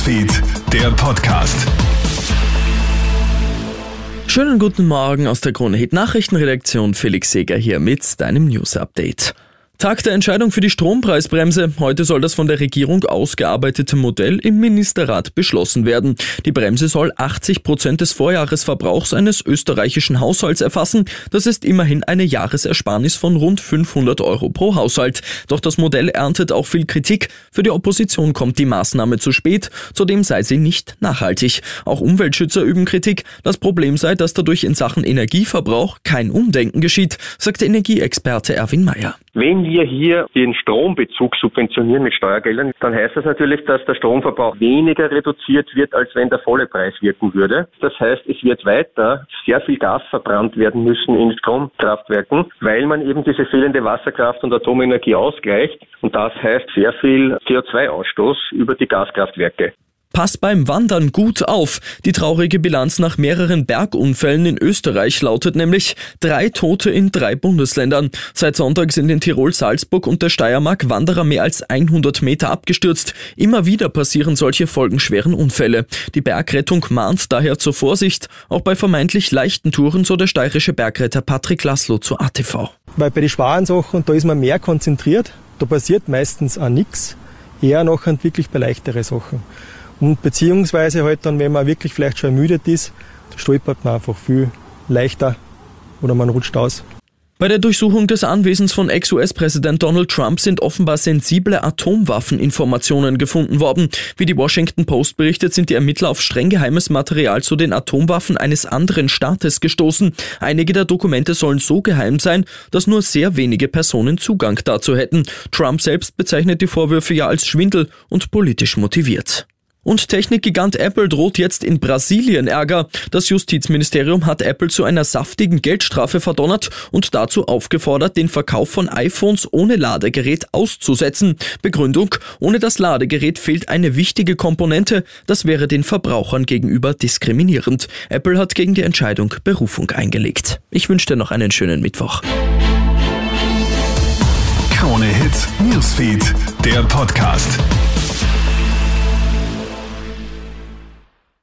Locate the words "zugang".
114.18-114.60